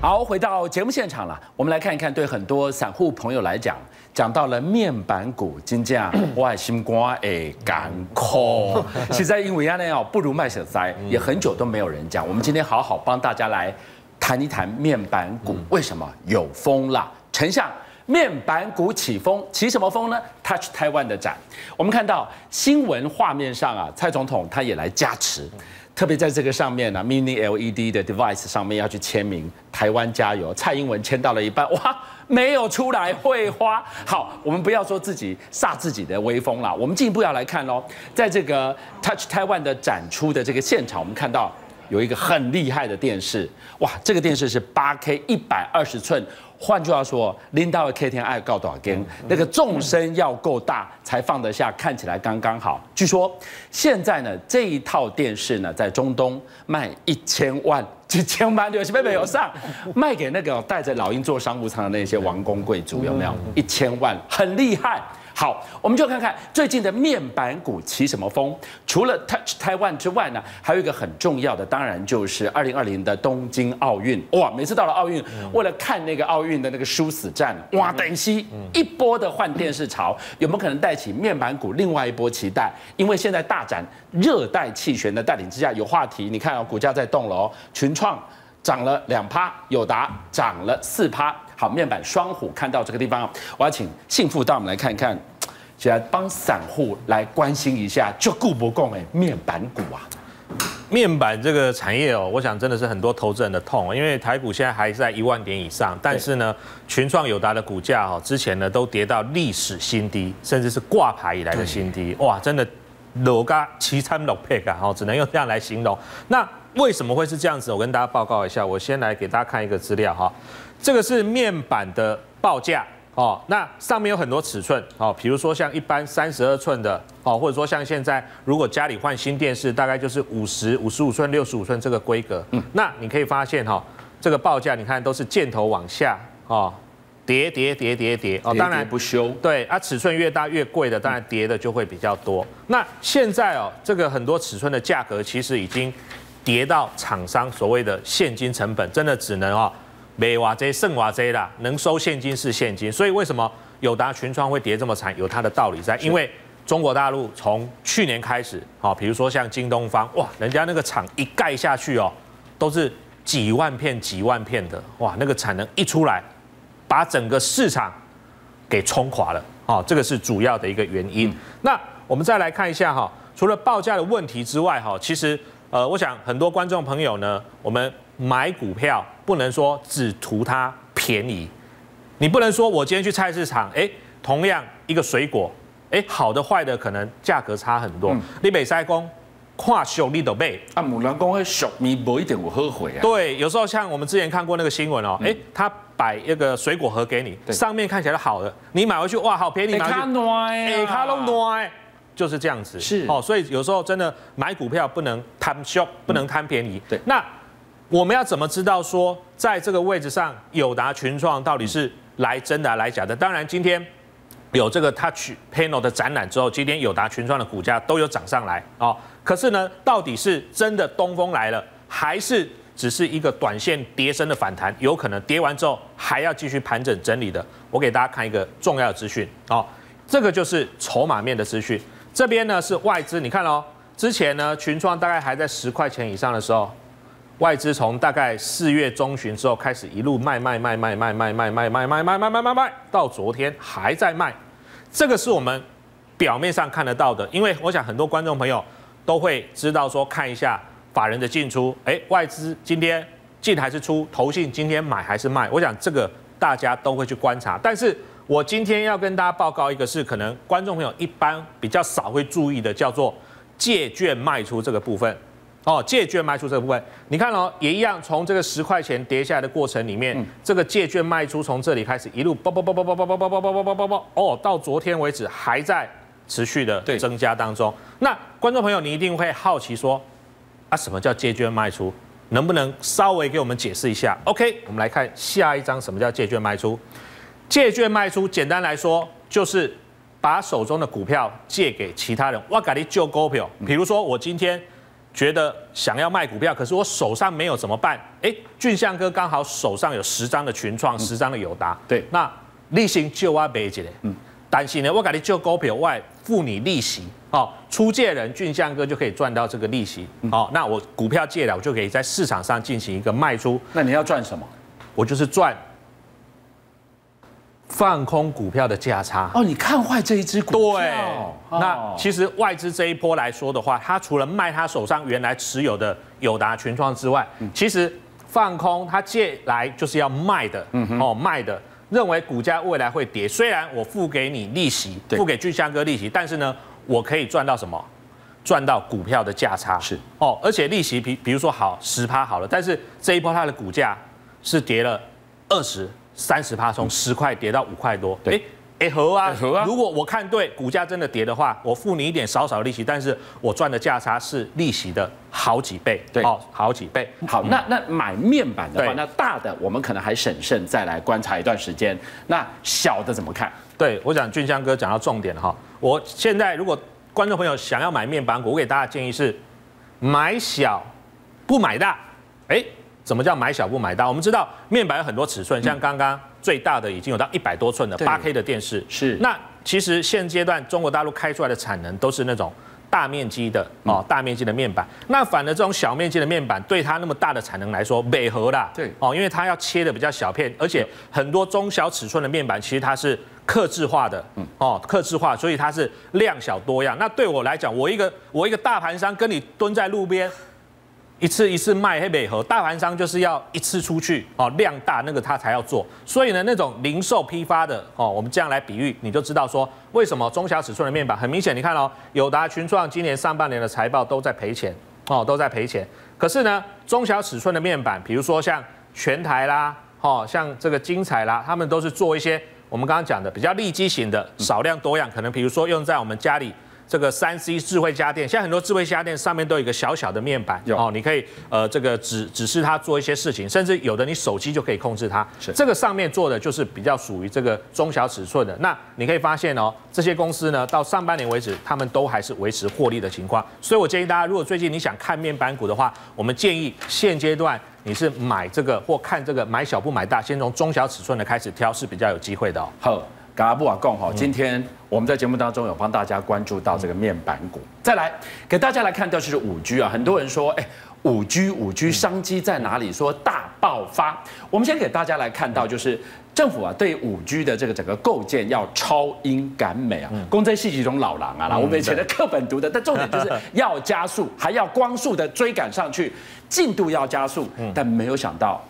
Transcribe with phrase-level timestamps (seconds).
[0.00, 3.76] 好，回到节目现场了，我们来看一看，对很多散户朋友来讲，
[4.14, 8.80] 讲到了面板股，金价外心瓜诶干空，
[9.10, 12.26] 实在因为呀呢哦，不如卖小灾，也很久都没有人讲。
[12.26, 13.74] 我们今天好好帮大家来
[14.20, 17.10] 谈一谈面板股为什么有风了。
[17.32, 17.68] 丞相，
[18.06, 21.36] 面板股起风，起什么风呢？Touch Taiwan 的展，
[21.76, 25.50] 我们看到新闻画面上啊，蔡总统他也来加持。
[25.98, 30.54] 特别在这个上面呢，Mini LED 的 device 上面要去签名，台湾加油。
[30.54, 31.98] 蔡英文签到了一半，哇，
[32.28, 33.82] 没有出来会花。
[34.06, 37.82] 好，我们不要说自己煞自己的威风了，我们进一步要来看哦，
[38.14, 38.72] 在这个
[39.02, 41.52] Touch Taiwan 的展出的这个现场，我们看到
[41.88, 46.24] 有一个很厉害的电视，哇，这个电视是八 K 一百二十寸。
[46.60, 49.04] 换句话说，拎到了 K 天爱告多少根？
[49.28, 52.82] 那个纵深要够大才放得下，看起来刚刚好。
[52.96, 53.32] 据说
[53.70, 59.52] 现在呢，这一套电视呢，在中东卖一千万， 几千万六千倍倍有上，
[59.94, 63.32] 卖给那个带着老鹰做商务舱的那些王公贵族，有没有？
[63.54, 65.00] 一千万，很厉害。
[65.38, 68.52] 好，我们就看看最近的面板股起什么风。
[68.88, 74.20] 除了 Touch Taiwan 之外呢，还有一个很重要的，当然就是二零二零的东京奥运。
[74.32, 78.44] 哇，每次到了奥运，为了看那个奥运的那个殊死战，哇，等西
[78.74, 82.72] 一波的换电视潮，有没有可能带起面板股另外一波期待？
[82.96, 86.28] 因为现在大展热带气旋的带领之下，有话题。
[86.28, 88.20] 你看哦，股价在动了哦，群创
[88.62, 91.34] 涨了两趴，友达涨了四趴。
[91.56, 95.18] 好，面板双虎看到这个地方，我要请幸富带我们来看一看，
[95.76, 100.06] 起来帮散户来关心一下，就顾不顾哎，面板股啊，
[100.88, 106.54] 面板这个产业哦，我想真的是很多投资人的痛，因为台股现在还在一万点以上，但是呢，
[106.86, 112.64] 群创友达的股价哦，之前呢都跌到历史新低，甚至是挂牌以来的新低，哇，真的
[113.22, 115.96] 楼价凄惨落魄啊，哦，只能用这样来形容。
[116.28, 117.72] 那为什么会是这样子？
[117.72, 120.32] 我跟大家报告一下，我先来给大家看一个资料哈。
[120.80, 132.44] 这个是面板的报价哦，那上面有很多尺寸哦，比如说像一般三十二寸的哦，或者说像现在如果家里换新电视，大概就是五十五十五寸、六十五寸这个规格。
[132.52, 133.82] 嗯，那你可以发现哈，
[134.20, 136.16] 这个报价你看都是箭头往下
[136.46, 136.72] 哦，
[137.28, 139.28] 叠叠叠叠叠哦，当然不休。
[139.42, 142.46] 对啊，尺寸越大越贵的，当然叠的就会比较多。
[142.68, 145.92] 那现在哦，这个很多尺寸的价格其实已经
[146.42, 149.70] 跌到厂商所谓的现金成本，真的只能哦。
[150.16, 155.14] 没哇这剩哇这啦，能收现金是现金，所以为什么友达群创会跌这么惨？
[155.18, 156.30] 有它的道理在，因为
[156.64, 162.10] 中国大陆从去年开始，好，比如说像京东方，哇，人家那个厂一盖下去哦，
[162.58, 162.90] 都是
[163.22, 166.24] 几万片几万片的，哇，那个产能一出来，
[166.88, 167.92] 把整个市场
[168.68, 171.32] 给冲垮了，好，这个是主要的一个原因。
[171.60, 175.38] 那我们再来看一下哈，除了报价的问题之外，哈，其实
[175.70, 179.04] 呃，我想很多观众朋友呢，我们买股票。
[179.28, 181.46] 不能说只图它便宜，
[182.16, 183.86] 你不能说我今天去菜市场，哎，
[184.22, 185.52] 同样一个水果，
[185.90, 188.16] 哎，好的坏的可能价格差很多。
[188.40, 189.06] 你北塞工
[189.58, 193.02] 跨秀你都背啊，木兰公会秀你不一点我后悔啊。
[193.02, 201.68] 对，有时候像我们之前看过那个新闻哦，哎，他摆一个水果盒给你，上面看起来好的，你买回去哇，好便宜，买回去哎，卡拢暖，
[202.14, 202.78] 就是这样子。
[202.78, 206.80] 是哦，所以有时候真的买股票不能贪小，不能贪便宜。
[206.88, 207.22] 对，那。
[207.90, 213.16] 我们要怎么知道说，在这个位置上，友达群创到底是来真的还是来假的？
[213.16, 213.82] 当然，今天
[214.52, 218.94] 有这个 Touch Panel 的展览之后，今天友达群创的股价都有涨上来哦。
[219.28, 224.74] 可是呢，到底是真的东风来了，还是只是一个短线跌升的反弹？
[224.78, 227.44] 有可能跌完之后还要继续盘整整理的。
[227.70, 229.66] 我给大家看一个重要的资讯哦，
[230.06, 231.78] 这个就是筹码面的资讯。
[232.14, 233.62] 这边呢是外资，你看哦，
[233.98, 236.74] 之前呢群创大概还在十块钱以上的时候。
[237.40, 244.34] 外资从大概四月中旬之后开始一路卖卖卖卖卖卖卖卖卖卖卖卖卖卖，到昨天还在卖，
[244.90, 245.62] 这个是我们
[246.16, 247.28] 表面上看得到的。
[247.30, 248.64] 因为我想很多观众朋友
[249.08, 250.60] 都会知道说，看一下
[250.92, 253.02] 法人的进出，哎，外资今天
[253.40, 254.06] 进还是出？
[254.12, 255.48] 投信今天买还是卖？
[255.50, 257.58] 我想这个大家都会去观察。
[257.62, 257.96] 但是
[258.26, 263.14] 我今天要跟大家报告一个是可能观众朋友一般比较少会注意的，叫做
[263.56, 265.16] 借券卖出这个部分。
[265.64, 275.88] 哦，借券卖出这个部分，你看哦，也一样，从这个十块钱跌下来的过程里面，嗯、这个借券卖出从这里开始一路爆爆爆爆爆爆爆爆爆爆爆爆爆，哦，到昨天为止还在
[276.28, 277.74] 持续的增加当中。
[277.98, 280.00] 那观众朋友，你一定会好奇说，
[280.68, 281.92] 啊，什么叫借券卖出？
[282.28, 286.78] 能不能稍微给我们解释一下？OK，我们来看下一张，什么叫借券卖出？
[287.48, 289.76] 借券卖出，简单来说就是
[290.20, 292.40] 把手中的股票借给其他人。
[292.48, 294.62] 我给你救股票，比如说我今天。
[295.14, 297.98] 觉得想要卖股票，可是我手上没有怎么办？
[298.22, 302.30] 哎，俊相哥刚好手上有十张的群创，十张的友达，对，那
[302.68, 303.90] 利息就要赔起来。
[304.02, 304.14] 嗯，
[304.48, 313.58] 担心呢，我给你救股票外付你利息，哦，出借人俊相哥就可以赚到这个利息，哦，那我股票借了，我就可以在市场上进行一个卖出。
[313.72, 314.46] 那你要赚什么？
[314.94, 315.56] 我就是赚。
[317.66, 320.80] 放空股票的价差哦，你看坏这一只股票。
[320.80, 327.90] 对，那其实外资这一波来说的话，他除了卖他手上原来持有的友达、群创之外，其实
[328.26, 330.66] 放空他借来就是要卖的，
[331.00, 331.60] 哦，卖的，
[331.90, 333.26] 认为股价未来会跌。
[333.28, 336.54] 虽然我付给你利息，付给俊香哥利息，但是呢，
[336.86, 337.84] 我可以赚到什么？
[338.44, 343.96] 赚到股票的价差是哦，而且利息比比如说好十趴好了，但是这一波它的股价
[344.42, 345.00] 是跌了
[345.48, 345.88] 二十。
[346.20, 348.40] 三十趴，从十块跌到五块多，哎
[348.78, 349.64] 哎合啊合啊！
[349.66, 357.10] 如果我看对，股价真的跌的话，我付你一点少少利息，但是我赚的价差是利息的好几倍，对，好好几倍。
[357.26, 361.98] 好，那那买面板的话，那大的我们可能还审慎再来观察一段时间，
[362.28, 363.52] 那小的怎么看？
[363.76, 365.54] 对，我想俊江哥讲到重点了哈。
[365.80, 366.78] 我现在如果
[367.12, 369.36] 观众朋友想要买面板股，我给大家建议是
[369.98, 370.80] 买小
[371.46, 371.98] 不买大，
[372.48, 372.64] 哎。
[373.04, 374.06] 怎么叫买小不买大？
[374.06, 378.84] 我们知道面板有很多尺寸，像刚刚最大的已经有到一百多寸的八 K 的电视。
[378.88, 379.16] 是。
[379.20, 382.52] 那其实现阶段中国大陆开出来的产能都是那种
[382.88, 384.86] 大面积的哦，大面积的面板。
[385.08, 388.70] 那反而这种小面积的面板，对它那么大的产能来说，违和啦。
[388.74, 388.90] 对。
[388.98, 394.24] 哦，因为它要切的比较小片，而且很多中小尺寸的面板其实它是克制化的。
[394.36, 394.46] 嗯。
[394.56, 396.96] 哦，克制化，所以它是量小多样。
[396.98, 400.30] 那对我来讲，我一个我一个大盘商跟你蹲在路边。
[401.20, 405.84] 一次一次卖黑北河，大盘商就是要一次出去哦，量大那个他才要做。
[406.06, 414.72] 所以呢，那种零售批发的哦，我们这样来比喻，你就知道说为什么中小尺寸的面板很明显，你看哦，友达、群创今年上半年的财报都在赔钱
[415.08, 415.84] 哦，都在赔钱。
[416.16, 418.62] 可是呢，中小尺寸的面板，比如说像
[418.94, 426.54] 全台啦，哦，像这个精彩啦，他们都是做一些我们刚刚讲的比较利基型的，少量多样，可能比如说用在我们家里。
[426.88, 435.26] 这个三 C 智慧家电，现在很多智慧家电上面都有一个小小的面板，哦，你可以呃这个指指示它做一些事情，甚至有的你手机就可以控制它。
[435.38, 438.56] 是这个上面做的就是比较属于这个中小尺寸的。
[438.60, 443.44] 那你可以发现哦，这些公司呢，到上半年为止，他们都还是维持获利的情况。
[443.60, 452.68] 所以我建议大家，如果最近你想看面板股的话，我们建议现阶段你是买这个或看这个，买小不买大，先从中小尺寸的开始挑是比较有机会的哦。
[452.80, 453.02] 好。
[453.38, 458.12] 刚刚不瓦共哈，今天我们在节目当中有帮大家关注到这个面板股，再来
[458.48, 460.66] 给大家来看到就是五 G 啊，很多人说，哎，
[461.04, 462.92] 五 G 五 G 商机在哪里？
[462.92, 464.20] 说大爆发。
[464.50, 465.96] 我们先给大家来看到，就是
[466.34, 476.12] 政府啊对五 G 的这个整个构建要超英赶美啊，公这系统中老狼啊，我们以前的课本读的，但重点就是 要加速，还要光速的追赶上去，
[476.48, 478.60] 进度要加速，但没有想到。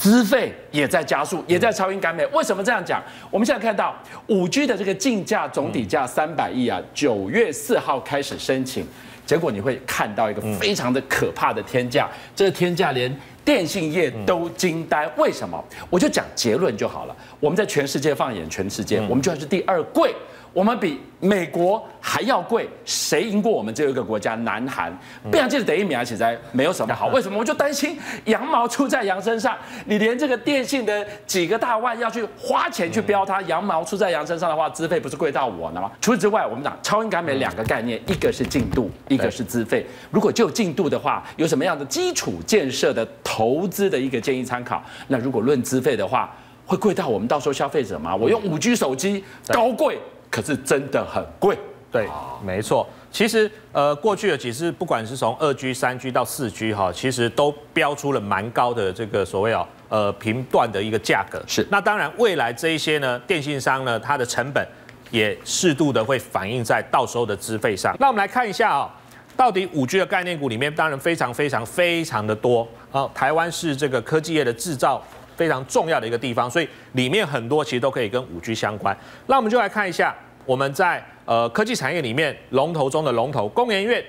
[0.00, 2.24] 资费也在加速，也在超英赶美。
[2.28, 3.02] 为什么这样讲？
[3.30, 3.94] 我们现在看到
[4.28, 8.82] 五 G 的这个竞价总底价三百亿啊，九月四号开始申请，
[9.26, 13.14] 结果你会看到一个非常的可怕的天价，这个天价连
[13.44, 15.06] 电信业都惊呆。
[15.18, 15.62] 为什么？
[15.90, 17.14] 我就讲结论就好了。
[17.38, 20.14] 我们在全世界放眼全世界，我们就算是第二贵。
[20.52, 23.72] 我们比美国还要贵，谁赢过我们？
[23.72, 24.92] 这一个国家，南韩。
[25.30, 27.06] 不想记得第一名，而且在没有什么好。
[27.08, 27.38] 为什么？
[27.38, 29.56] 我就担心羊毛出在羊身上。
[29.86, 35.90] 你连这个电信的几个大腕要去花钱去标它，羊毛出在羊身上的话，资费不是贵到我呢吗？
[36.00, 39.86] 除此之外，我们讲超英赶美两个概念，一个是进度，一个是资费。
[40.10, 44.82] 如果就进度的话，有什么样的基础建设的投资的一个建议参考？
[45.06, 46.34] 那如果论资费的话，
[46.66, 48.16] 会贵到我们到时候消费者吗？
[48.16, 49.98] 我用五 G 手机高贵。
[50.30, 51.58] 可是真的很贵，
[51.90, 52.08] 对，
[52.44, 52.88] 没错。
[53.10, 61.42] 其实，呃，过去的几次，不管是从二 G、三 G 到四 G 哈，其实都标出了蛮高的这个所谓啊，呃，频段的一个价格。
[61.48, 61.66] 是。
[61.68, 64.64] 那当然，未来这一些呢，电信商呢，它的成本
[65.10, 67.96] 也适度的会反映在到时候的资费上。
[67.98, 68.88] 那我们来看一下啊，
[69.36, 73.10] 到底五 G 的概念股里面，当然非常非常非常的多啊。
[73.12, 75.02] 台湾是这个科技业的制造。
[75.40, 78.94] 非常重要的一个地方，所以里面很多其实都可以跟五 G 相关。
[79.26, 84.04] 那我们就来看一下，我们在呃科技产业里面龙头中的龙头工研院，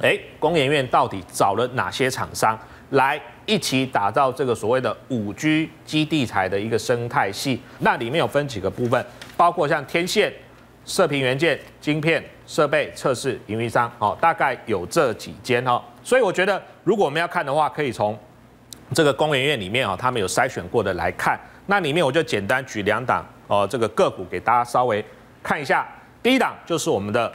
[0.00, 2.56] 哎，工研院到底找了哪些厂商
[2.90, 7.60] 来一起打造这个所谓的五 G 基地台的一个生态系？
[7.80, 9.04] 那里面有分几个部分，
[9.36, 10.32] 包括像天线、
[10.84, 15.82] 射频元件、晶片、设备、测试、营运商，哦，大概有这几间哦。
[16.04, 18.16] 所以我觉得，如果我们要看的话，可以从
[18.94, 25.04] 这个工研院里面啊，他们有筛选过的来看，那里面我就简单举两档哦，这个个股给大家稍微
[25.42, 25.86] 看一下。
[26.22, 27.32] 第一档就是我们的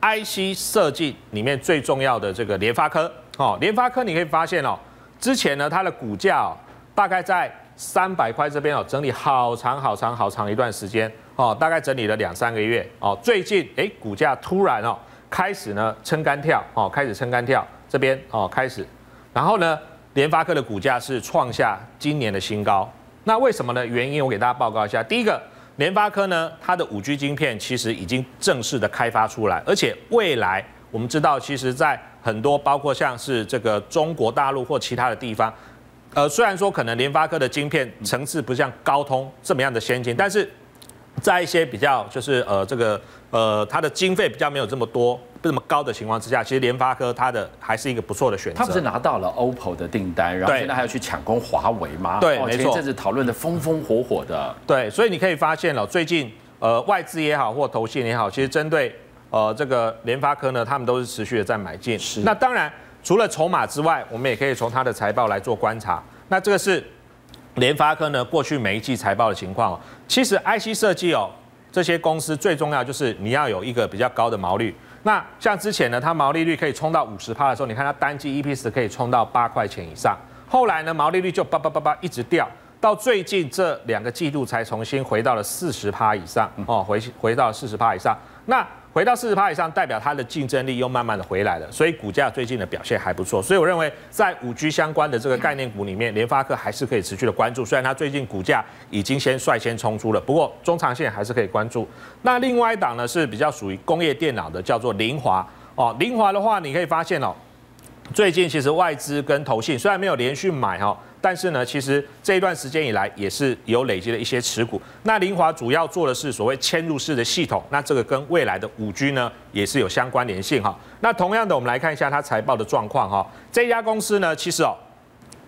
[0.00, 3.10] IC 设计里面最重要的这个联发科。
[3.38, 4.78] 哦，联发科你可以发现哦，
[5.18, 6.56] 之前呢它的股价哦
[6.94, 12.86] 大概在三百块这边哦整理好长好长好长一段时间哦，大概整理了两三个月。
[12.98, 14.98] 哦，最近哎股价突然哦
[15.30, 18.86] 开始呢撑杆跳哦，开始撑杆跳这边哦开始，
[19.32, 19.78] 然后呢
[20.14, 22.90] 联发科的股价是创下今年的新高，
[23.24, 23.84] 那为什么呢？
[23.86, 25.40] 原因我给大家报告一下，第一个。
[25.76, 35.52] 联发科呢，它的五 G 晶片其实已经正式的开发出来，而且未来我们知道，其实在很多包括像是这个中国大陆或其他的地方，
[36.12, 40.48] 呃，虽然说可能联发科的晶片层次不像高通这么样的先进，但是
[41.22, 43.00] 在一些比较就是呃这个
[43.30, 45.18] 呃它的经费比较没有这么多。
[45.42, 48.58] 不这么高的情况之下，其实联发科它的还是一个不错的选择。
[48.58, 52.20] 他不是拿到了 OPPO 的订单，然后现在还要去抢攻华为吗？
[52.20, 52.62] 对，没错。
[52.62, 54.54] 前一阵子讨论的风风火火的。
[54.64, 58.94] 对，所以你可以发现了，最近呃外资也好，或投信也好，其实针对
[59.30, 61.98] 呃这个联发科呢，他们都是持续的在买进。
[61.98, 62.20] 是。
[62.20, 62.72] 那当然，
[63.02, 66.00] 除了筹码之外，我们也可以从它的财报来做观察。
[66.28, 66.82] 那这个是
[67.56, 69.78] 联发科呢过去每一季财报的情况。
[70.06, 71.28] 其实 IC 设计哦，
[71.72, 74.72] 这些公司最重要就是你要有一个比较高的毛率。
[75.04, 80.16] 那像之前呢，它毛利率可以冲到五十趴的时候，你看它单季 EPS 可以冲到八块钱以上。
[80.48, 82.48] 后来呢，毛利率就叭叭叭叭一直掉，
[82.82, 88.18] 到最近这两个季度才重新回到了四十趴以上哦，回回到四十趴以上。
[88.46, 93.40] 那回到四十趴以上，代表它的竞争力又慢慢的回来了，所以股价最近的表现还不错。
[93.40, 97.64] 所以我认为，在五 G 相关的这个概念股里面，联发科还是可以持续的关注。
[97.64, 101.88] 虽然它最近股价已经先率先冲出了，不过中长线还是可以关注。
[102.22, 105.94] 那另外一档呢是比较属于工业电脑的，叫做凌华哦。
[106.00, 107.32] 凌华的话，你可以发现哦，
[108.12, 110.98] 最近其实外资跟投信虽然没有连续买哦。
[111.22, 114.82] 但是呢，其实这一段时间以来也是有累积了一些持股。
[115.04, 120.76] 那林华主要做的是所谓嵌入式的系统，那这个跟未来的五 G 呢也是有相关联性哈。
[121.00, 123.24] 那同样的，我们来看一下它财报的状况哈。
[123.52, 124.76] 这家公司呢，其实哦，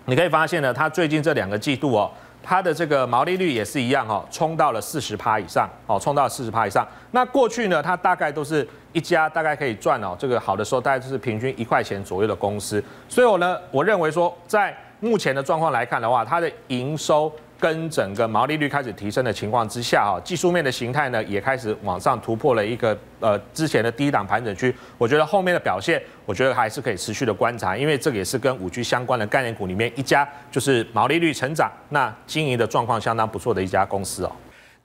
[0.05, 2.09] 你可以发现呢，它最近这两个季度哦，
[2.41, 6.87] 它的这个毛利率也是一样哈，冲到了四十趴以上哦，冲到了四十趴以上。
[7.11, 12.81] 那过去呢，它大概都是一家大概可以赚哦，这个好的时候大概就是平均一块钱左右的公司。
[13.09, 24.73] 所以我呢，我认为说在目前的状况来看的话，它的营收跟整个毛利率开始提升的情况之下，哈，技术面的形态呢也开始往上突破了一个呃之前的低档盘整区。
[24.97, 34.31] 我觉得后面的表现，我觉得还是可以持续的观察，因为这个也是跟五 G 相关的概念股里面一家就是毛利率成长、那经营的状况相当不错的一家公司哦。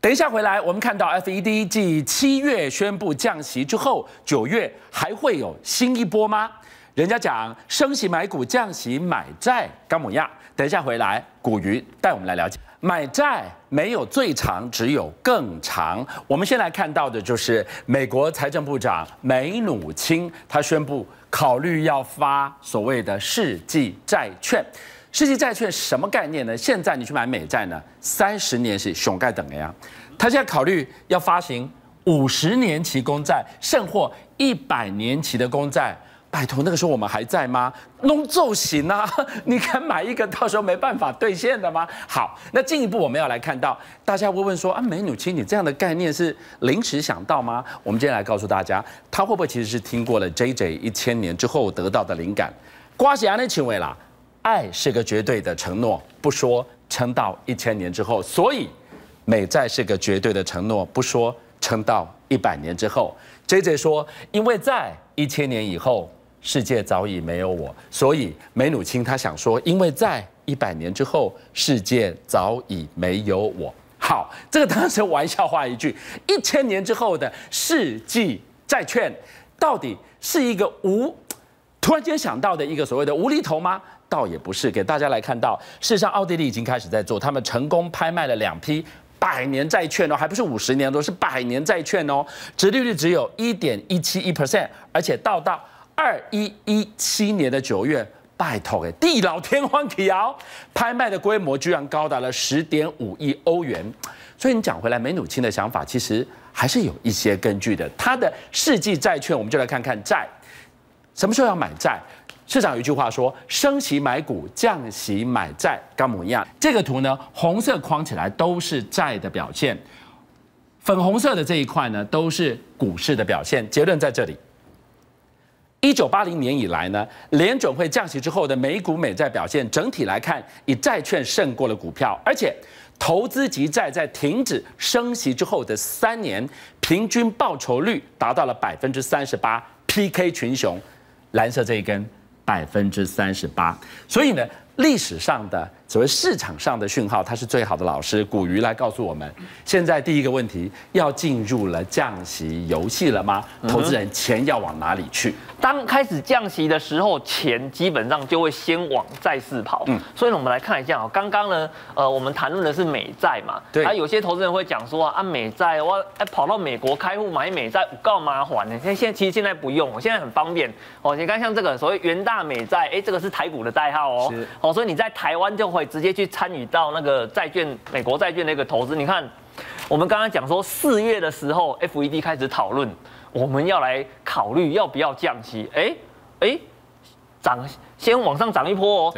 [0.00, 6.50] 等一下回来，我们看到 FED 继七月宣布降息之后，九月还会有新一波吗？
[7.00, 10.28] 人家讲升息买股，降息买债，干么样？
[10.54, 12.60] 等一下回来，古鱼带我们来了解。
[12.80, 16.06] 买债没有最长，只有更长。
[16.26, 24.62] 我们先来看到的就是美国财政部长梅努钦，他宣布考虑要发所谓的世纪债券。
[25.10, 26.54] 世纪债券什么概念呢？
[26.54, 29.74] 现在你去买美债呢，三十年是熊盖等的呀。
[30.18, 31.66] 他现在考虑要发行
[32.04, 35.96] 五十年期公债，甚或一百年期的公债。
[36.30, 37.72] 拜托，那个时候我们还在吗？
[38.02, 39.04] 弄奏型啊！
[39.44, 41.84] 你敢买一个，到时候没办法兑现的吗？
[42.06, 47.64] 好，那进一步我们要来看到，大家会问说啊，梅努钦，你这样的概念是临时想到吗？
[47.82, 52.54] 我们今天来告诉大家，他会不会其实是听过了 JJ 一千年之后得到的灵感？
[52.96, 53.96] 瓜西亚内请问啦，
[54.42, 58.68] 爱是个绝对的承诺，不说撑到一千年之后，所以
[59.24, 63.16] 美债是个绝对的承诺，不说撑到一百年之后。
[63.48, 66.08] JJ 说，因为在一千年以后。
[66.42, 73.72] 世界早已没有我，所以梅努钦他想说，因为在一百年之后，世界早已没有我。
[73.98, 75.94] 好，这个当然是玩笑话一句。
[76.26, 79.12] 一千年之后的世纪债券，
[79.58, 81.14] 到底是一个无
[81.80, 83.80] 突然间想到的一个所谓的无厘头吗？
[84.08, 84.70] 倒也不是。
[84.70, 88.82] 给大家来看到，事实上奥地利已经开始在做，他们成功拍卖了两批
[89.18, 92.24] 百年债券哦，还不是五十年，都是百年债券哦，
[92.56, 95.62] 殖利率只有一点一七一 percent，而且到到。
[96.02, 100.34] 二一一七年的九月，拜托哎，地老天荒地摇，
[100.72, 103.84] 拍卖的规模居然高达了十点五亿欧元。
[104.38, 107.86] 所以你讲回来，梅努钦的想法其实还是有一些根据的。
[107.98, 110.26] 他的世纪债券，我们就来看看债，
[111.14, 112.00] 什么时候要买债？
[112.46, 116.48] 市场有一句话说：升息买股，降息买债，跟我们一样。
[116.58, 119.78] 这个图呢，红色框起来都是债的表现，
[120.78, 123.68] 粉红色的这一块呢，都是股市的表现。
[123.68, 124.34] 结论在这里。
[125.80, 132.54] 一九八零年以来呢，联准会降息之后的美股美债表现，整体来看以债券胜过了股票，而且
[132.98, 136.46] 投资级债在停止升息之后的三年，
[136.80, 140.78] 平均报酬率达到了百分之三十八，PK 群雄，
[141.32, 142.06] 蓝色这一根
[142.44, 144.46] 百分之三十八，所以呢，
[144.76, 145.70] 历史上的。
[145.90, 148.24] 所谓市场上的讯号，它是最好的老师。
[148.24, 149.28] 古鱼来告诉我们，
[149.64, 153.42] 现在第一个问题，要进入了降息游戏了吗？
[153.66, 155.34] 投资人钱要往哪里去？
[155.60, 159.82] 当开始降息的时候，钱基本上就会先往债市跑。
[159.88, 163.60] 嗯，所以呢，我们来看一下啊，刚刚呢，呃，我们谈论的是美债嘛。
[163.72, 163.84] 对。
[163.84, 168.78] 啊，有些投资人会讲说啊，美债我哎跑到美国开户买美债，我够麻烦呢。
[168.80, 171.16] 现现其实现在不用，现在很方便哦。
[171.16, 174.28] 你看像这个所谓元大美债，哎，这个是台股的代号哦。
[174.30, 174.46] 是。
[174.60, 175.79] 哦，所以你在台湾就会。
[175.84, 178.96] 直接去参与到那个债券、美国债券的一个投资。
[178.96, 179.28] 你看，
[179.88, 182.88] 我们刚刚讲说四月的时候，FED 开始讨论，
[183.32, 185.68] 我们要来考虑要不要降息。
[185.74, 185.94] 哎
[186.40, 186.58] 哎，
[187.42, 187.66] 涨
[187.98, 189.14] 先往上涨一波哦。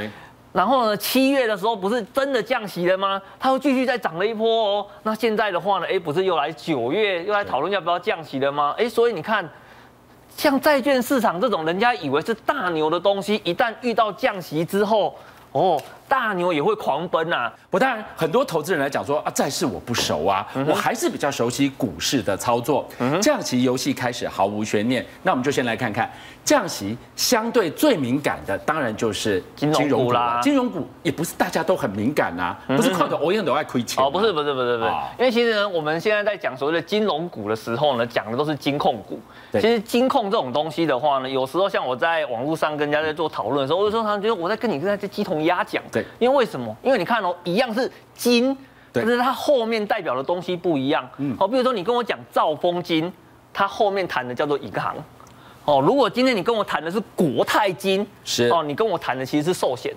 [0.52, 3.22] 然后呢，七月的时候不是真的降息了吗？
[3.40, 4.86] 它又继续再涨了一波哦。
[5.02, 8.74] 那现在的话呢，哎，不是又来九月又来讨论要不要降息了吗？
[8.76, 9.48] 哎，所以你看，
[10.36, 15.16] 像债券市场这种人家以为是大牛的东西，一旦遇到降息之后，
[15.52, 15.80] 哦。
[16.12, 17.52] 大牛也会狂奔呐、啊！
[17.70, 22.86] 不，当然很多投资人来讲说啊，债市我不熟啊，嗯、我还是比较熟悉股市的操作。
[22.98, 26.12] 嗯、降息游戏开始毫无悬念，那我们就先来看看
[26.44, 30.38] 降息相对最敏感的，当然就是金融股啦。
[30.42, 34.04] 金融股也不是大家都很敏感呐、啊，不是靠着欧阳都爱亏钱。
[34.04, 39.18] 哦，不是不是不是不是，哦、因为其实呢，我们现在在讲所谓的金融股的时候呢，讲的都是金控股。
[39.52, 45.82] 其实金控这种东西的话呢，有时候像我在网络上跟人家在做讨论的时候，我就说他们觉得我在跟你在这鸡同鸭讲。
[45.90, 46.01] 对。
[46.18, 46.76] 因为为什么？
[46.82, 48.56] 因为你看哦，一样是金，
[48.92, 51.08] 但是它后面代表的东西不一样。
[51.18, 53.12] 嗯，好，比如说你跟我讲兆丰金，
[53.52, 54.96] 它后面谈的叫做银行。
[55.64, 59.94] 哦，如果今天你跟我谈的是国泰金，是哦，你跟我谈的其实是寿险。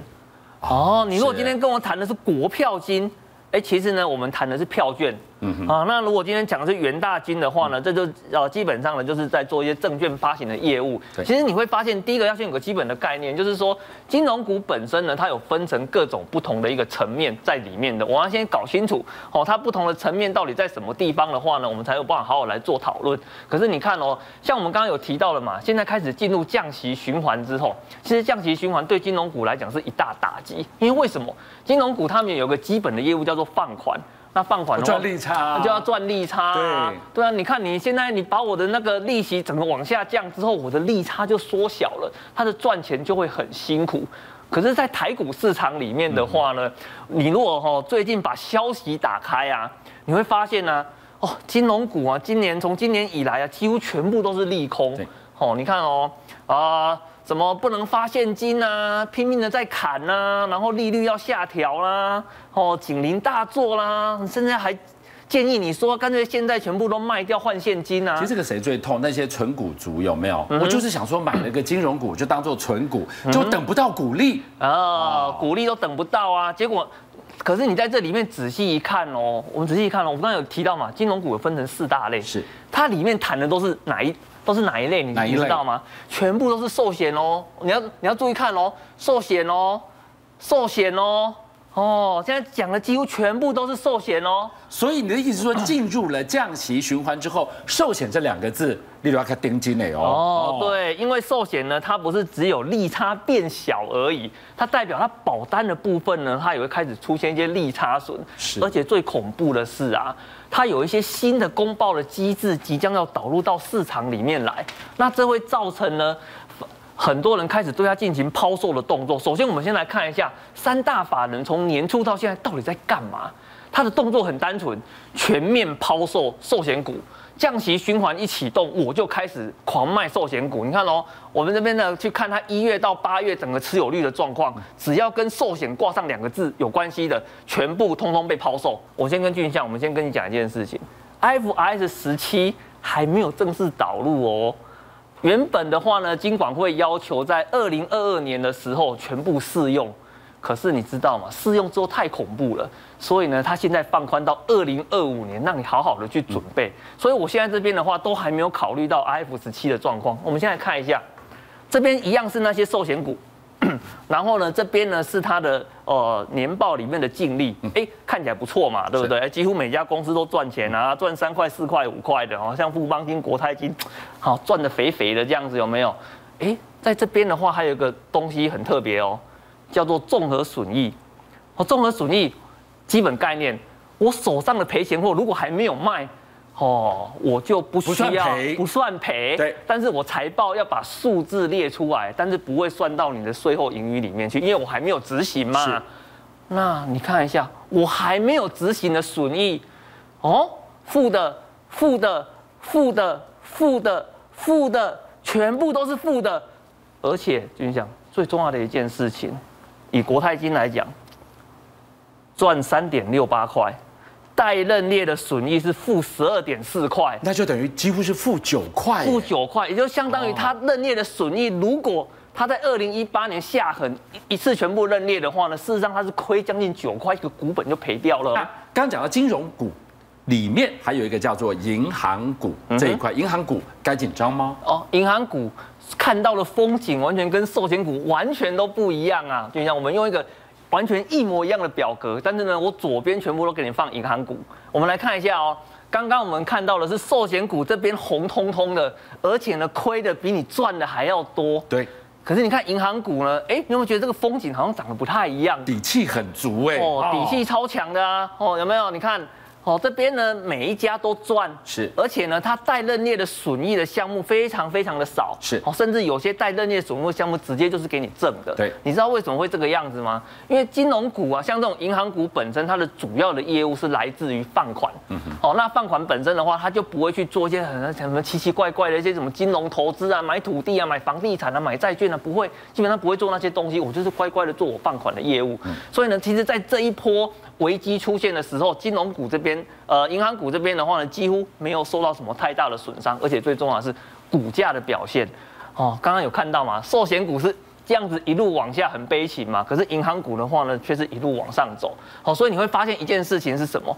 [0.61, 3.09] 哦，你如果今天跟我谈的是国票金，
[3.51, 5.15] 哎，其实呢，我们谈的是票券。
[5.41, 10.99] 嗯啊，那如果今天讲的是元大金的话呢，这就呃基本上呢就是在做一些证券发行的业务。
[11.17, 13.77] 其实你会发现，第一个要先有个基本的概念，就是说
[14.07, 18.05] 金融股本身呢，它有分成各种不同的一个层面在里面的。
[18.05, 23.19] 我要先搞清楚哦，它不同的层面到底在什么地方的话呢，我们才有办法好好来做讨论。
[23.49, 31.35] 可是你看哦，像我们刚刚有提到了嘛，现在开始进入降息循环之后，其实降息循环对金融股来讲是一大打击，因为为什么？
[31.65, 33.99] 金融股他们有个基本的业务叫做放款。
[34.35, 36.53] 那放款赚利差，就要赚利差。
[36.53, 44.03] 对，对啊，你看你现在你把我的那个利息整个往下降之后，我的利差就缩小了，它的赚钱就会很辛苦。
[44.49, 46.69] 可是，在台股市场里面的话呢，
[47.07, 49.71] 你如果哈最近把消息打开啊，
[50.03, 50.85] 你会发现呢，
[51.21, 54.99] 哦，金融股啊，今年从今年以来啊，几乎全部都是利空。
[55.37, 56.11] 哦，你看哦，
[56.45, 56.99] 啊。
[57.25, 59.03] 怎么不能发现金啊？
[59.07, 64.77] 拼命的在砍啊，然后利率要下调啦，哦，警铃大作啦，甚至还
[65.27, 68.15] 建议你说，干脆现在全部都卖掉换现金啊。
[68.15, 68.99] 其实这个谁最痛？
[69.01, 70.45] 那些纯股族有没有？
[70.51, 76.53] 嗯、我就是想说，买了个金融股就当做纯股，就等不到股利啊，哦、股利都等不到啊。
[76.53, 76.87] 结果，
[77.39, 84.15] 可是你在这里面仔细一看哦，我们仔细一看哦，我刚刚才有提到嘛，金融股有分成四大类，是它里面谈的都是哪一？
[84.43, 85.01] 都是哪一类？
[85.01, 85.81] 你你知道吗？
[86.07, 87.43] 全部都是寿险哦！
[87.61, 89.81] 你要你要注意看哦，寿险哦，
[90.39, 91.33] 寿险哦。
[91.75, 100.57] 哦，现在讲的几乎全部都是寿险哦，所以你的意思是说，进入了降息循环之后，寿险这两个字，你都要看盯紧了哦。
[100.57, 108.17] 哦，对，因为寿险呢，它不是只有利差变小而已，它代表它保单的部分呢，它也会开始出现一些利差损。
[108.37, 110.15] 是，而且最恐怖的是啊，
[110.49, 116.15] 它有一些新的公报的机制即将要导入到市场里面来，那这会造成呢。
[116.95, 119.19] 很多人开始对它进行抛售的动作。
[119.19, 123.29] 首先，我们先来看一下三大法人从年初到现在到底在干嘛？
[123.71, 124.79] 它的动作很单纯，
[125.13, 126.95] 全面抛售寿险股。
[127.37, 130.63] 降息循环一启动，我就开始狂卖寿险股。
[130.63, 131.03] 你看哦，
[131.33, 138.79] 我们这边呢去看它一月到八月整个持有率的状况，只要跟寿险挂上两个字有关系的，全部通通被抛售。
[138.95, 140.79] 我先跟俊相，我们先跟你讲一件事情
[141.19, 144.55] ，IFRS 十七还没有正式导入哦。
[145.21, 149.91] 原本的话呢，金管会要求在二零二二年的时候全部试用，
[150.39, 151.27] 可是你知道吗？
[151.31, 156.71] 试用之后太恐怖了，所以呢，他现在放宽到二零二五年，让你好好的去准备。
[156.97, 160.17] 所以我现在这边的话，都还没有考虑到 IF 十七的状况。
[160.23, 161.01] 我们现在看一下，
[161.69, 163.17] 这边一样是那些寿险股。
[164.07, 169.29] 然后呢，这边呢是它的呃年报里面的净利，哎，看起来不错嘛，对不对？
[169.29, 173.73] 几乎每家公司都赚钱啊，赚三块、四块、五块的，好像富邦金、国泰金，
[174.19, 175.95] 好赚的肥肥的这样子，有没有？
[176.39, 179.19] 哎，在这边的话，还有一个东西很特别哦，
[179.71, 180.93] 叫做综合损益。
[181.55, 182.33] 哦，综合损益
[182.85, 183.57] 基本概念，
[183.97, 186.07] 我手上的赔钱货如果还没有卖，
[186.57, 189.35] 哦，我就不需要不算赔。
[189.35, 195.65] 对，但是我财报要把数字列出来，但是不会算到你的税后盈余里面去，因为我还没有执行嘛。
[195.65, 195.81] 是。
[196.47, 199.61] 那你看一下，我还没有执行的损益，
[200.21, 200.49] 哦，
[200.85, 201.37] 负的，
[201.69, 202.27] 负的，
[202.61, 206.41] 负的，负的，负的，全部都是负的，
[207.01, 209.37] 而且就讲最重要的一件事情，
[209.91, 210.87] 以国泰金来讲。
[212.37, 213.73] 赚三点六八块，
[214.35, 228.33] 待认列的损益是负十二点四块，那就等于几乎是负九块，负九块，也就相当于它认列的损益，如果它在二零一八年下狠一次全部认列的话呢，事实上它是亏将近九块，一个股本就赔掉了。
[228.73, 229.71] 刚刚讲到金融股
[230.25, 234.57] 里面还有一个叫做银行股这一块，银行股该紧张吗？
[234.65, 235.49] 哦，银行股
[235.97, 240.25] 看到的风景完全跟寿险股完全都不一样啊，就像我们用一个。
[240.69, 244.37] 完全一模一样的表格，但是呢，我左边全部都给你放银行股。
[244.71, 245.57] 我们来看一下哦，
[245.89, 251.63] 刚刚我们看到的是寿险股这边红彤彤的，而且呢，亏的比你赚的还要多。
[251.69, 251.87] 对。
[252.23, 255.63] 可是你看银行股呢，哎，你有没有觉得这个风景好像长得不太一样？
[255.63, 256.77] 底气很足哎。
[256.77, 258.31] 哦，底气超强的啊。
[258.37, 258.89] 哦，有没有？
[258.91, 259.21] 你看。
[259.65, 270.21] 哦，这边呢，每一家都赚，是，而且呢，它待认列的损益的项目非常非常的少，是，哦，甚至有些待认列损益项目直接就是给你正的，对，你知道为什么会这个样子吗？
[270.47, 287.33] 因为金融股啊，像这种银行股本身，它的主要的业务是来自于放款，嗯哼，哦，那放款本身的话，它就不会去做一些很什么奇奇怪怪的一些什么金融投资啊，买土地啊，买房地产啊，买债券啊，不会，基本上不会做那些东西，我就是乖乖的做我放款的业务，嗯，所以呢，其实在这一波。
[287.59, 293.95] 危机出现的时候，金融股这边，呃，银行股这边的话呢，几乎没有受到什么太大的损伤，而且最重要的是
[294.29, 295.25] 股价的表现。
[295.75, 296.81] 哦，刚刚有看到吗？
[296.81, 299.63] 寿险股是这样子一路往下，很悲情嘛。
[299.63, 301.95] 可是银行股的话呢，却是一路往上走。
[302.21, 303.95] 好，所以你会发现一件事情是什么？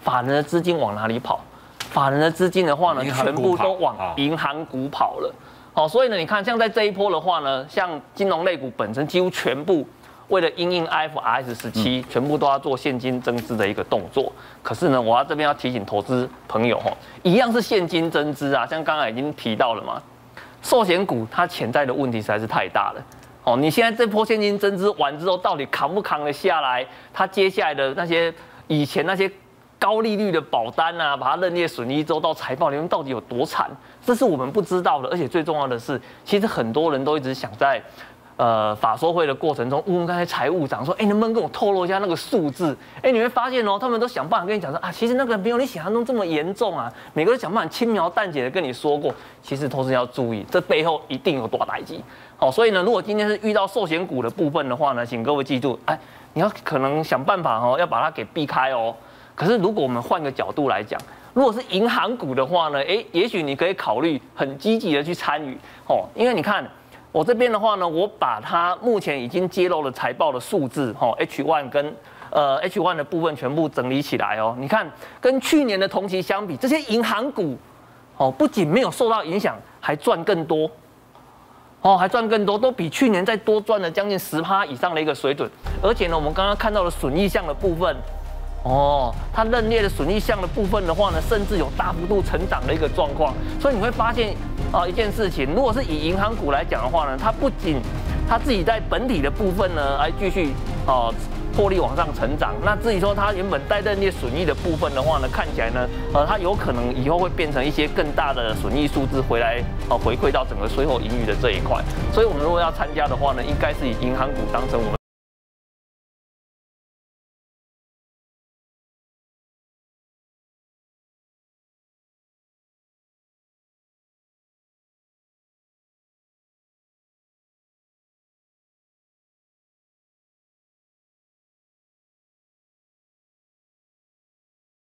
[0.00, 1.40] 法人的资金往哪里跑？
[1.78, 5.34] 法人的资金的话呢，全部都往银行股跑了。
[5.72, 9.86] 好，所以呢，你看像在这一波的话呢，像金融类股本身几乎全部。
[10.28, 14.30] 为了因应 IFRS 十七，全部都要做现金增资的一个动作。
[14.62, 20.02] 可是呢，我要这边要提醒投资朋友哈，一样是现金增资啊，像刚刚已经提到了嘛，
[20.62, 23.02] 寿险股它潜在的问题实在是太大了。
[23.44, 26.86] 哦，你现在这波现金增资完之后，到底扛不扛得下来？
[27.14, 28.30] 它接下来的那些
[28.66, 29.30] 以前那些
[29.78, 33.70] 高利率的保单啊，把它认列损益之后到财报里面到底有多惨？
[34.04, 35.08] 这是我们不知道的。
[35.08, 37.82] 而且最重要的是，其实很多人都一直想在。
[38.38, 52.00] 呃，法说会的过程中，问刚才财务长说：“哎，能不能跟我透露一下那个数字？”哎，你会发现哦，他们都想办法跟你讲说：“啊，其实那个没有你想象中这么严重啊。”每个人想办法轻描淡写的跟你说过，其实同时要注意，这背后一定有多大打击。
[52.36, 55.98] 好，所以呢，如果今天是遇到寿险股的部分的话呢，请各位记住，哎，
[56.34, 58.94] 你要可能想办法哦，要把它给避开哦。
[59.34, 61.00] 可是如果我们换个角度来讲，
[61.34, 66.64] 如果是银行股的话呢，哎，也许你可以考虑很积极的去参与哦，因为你看。
[67.10, 71.96] 我这边的话呢，我把它目前已经揭露了财报的数字，哈，H one 跟
[72.30, 74.54] 呃 H one 的部分全部整理起来哦。
[74.58, 74.90] 你看，
[75.20, 77.56] 跟去年的同期相比，这些银行股，
[78.18, 80.70] 哦，不仅没有受到影响，还赚更多，
[81.80, 85.50] 哦，还赚更多，都比去年再多赚了将近十趴以上的一个水准。
[85.82, 87.96] 而且呢，我们刚刚看到的损益项的部分。
[88.64, 94.34] 哦，它认列的损益项的部分的话呢，甚至有大幅度成长的一个状况，所以你会发现
[94.70, 97.80] 啊、一件事情，如果是以银行股来讲的话呢，它不仅
[98.28, 100.52] 它自己在本体的部分呢，还继续
[100.86, 101.08] 啊
[101.56, 114.97] 获利往上成长，那至于说它原本带认列损益的部分的话呢，看起来呢，呃，它有可能以后会变成一些更大的损益数字回来，呃，回馈到整个税后盈余的这一块，所以我们如果要参加的话呢，应该是以银行股当成我们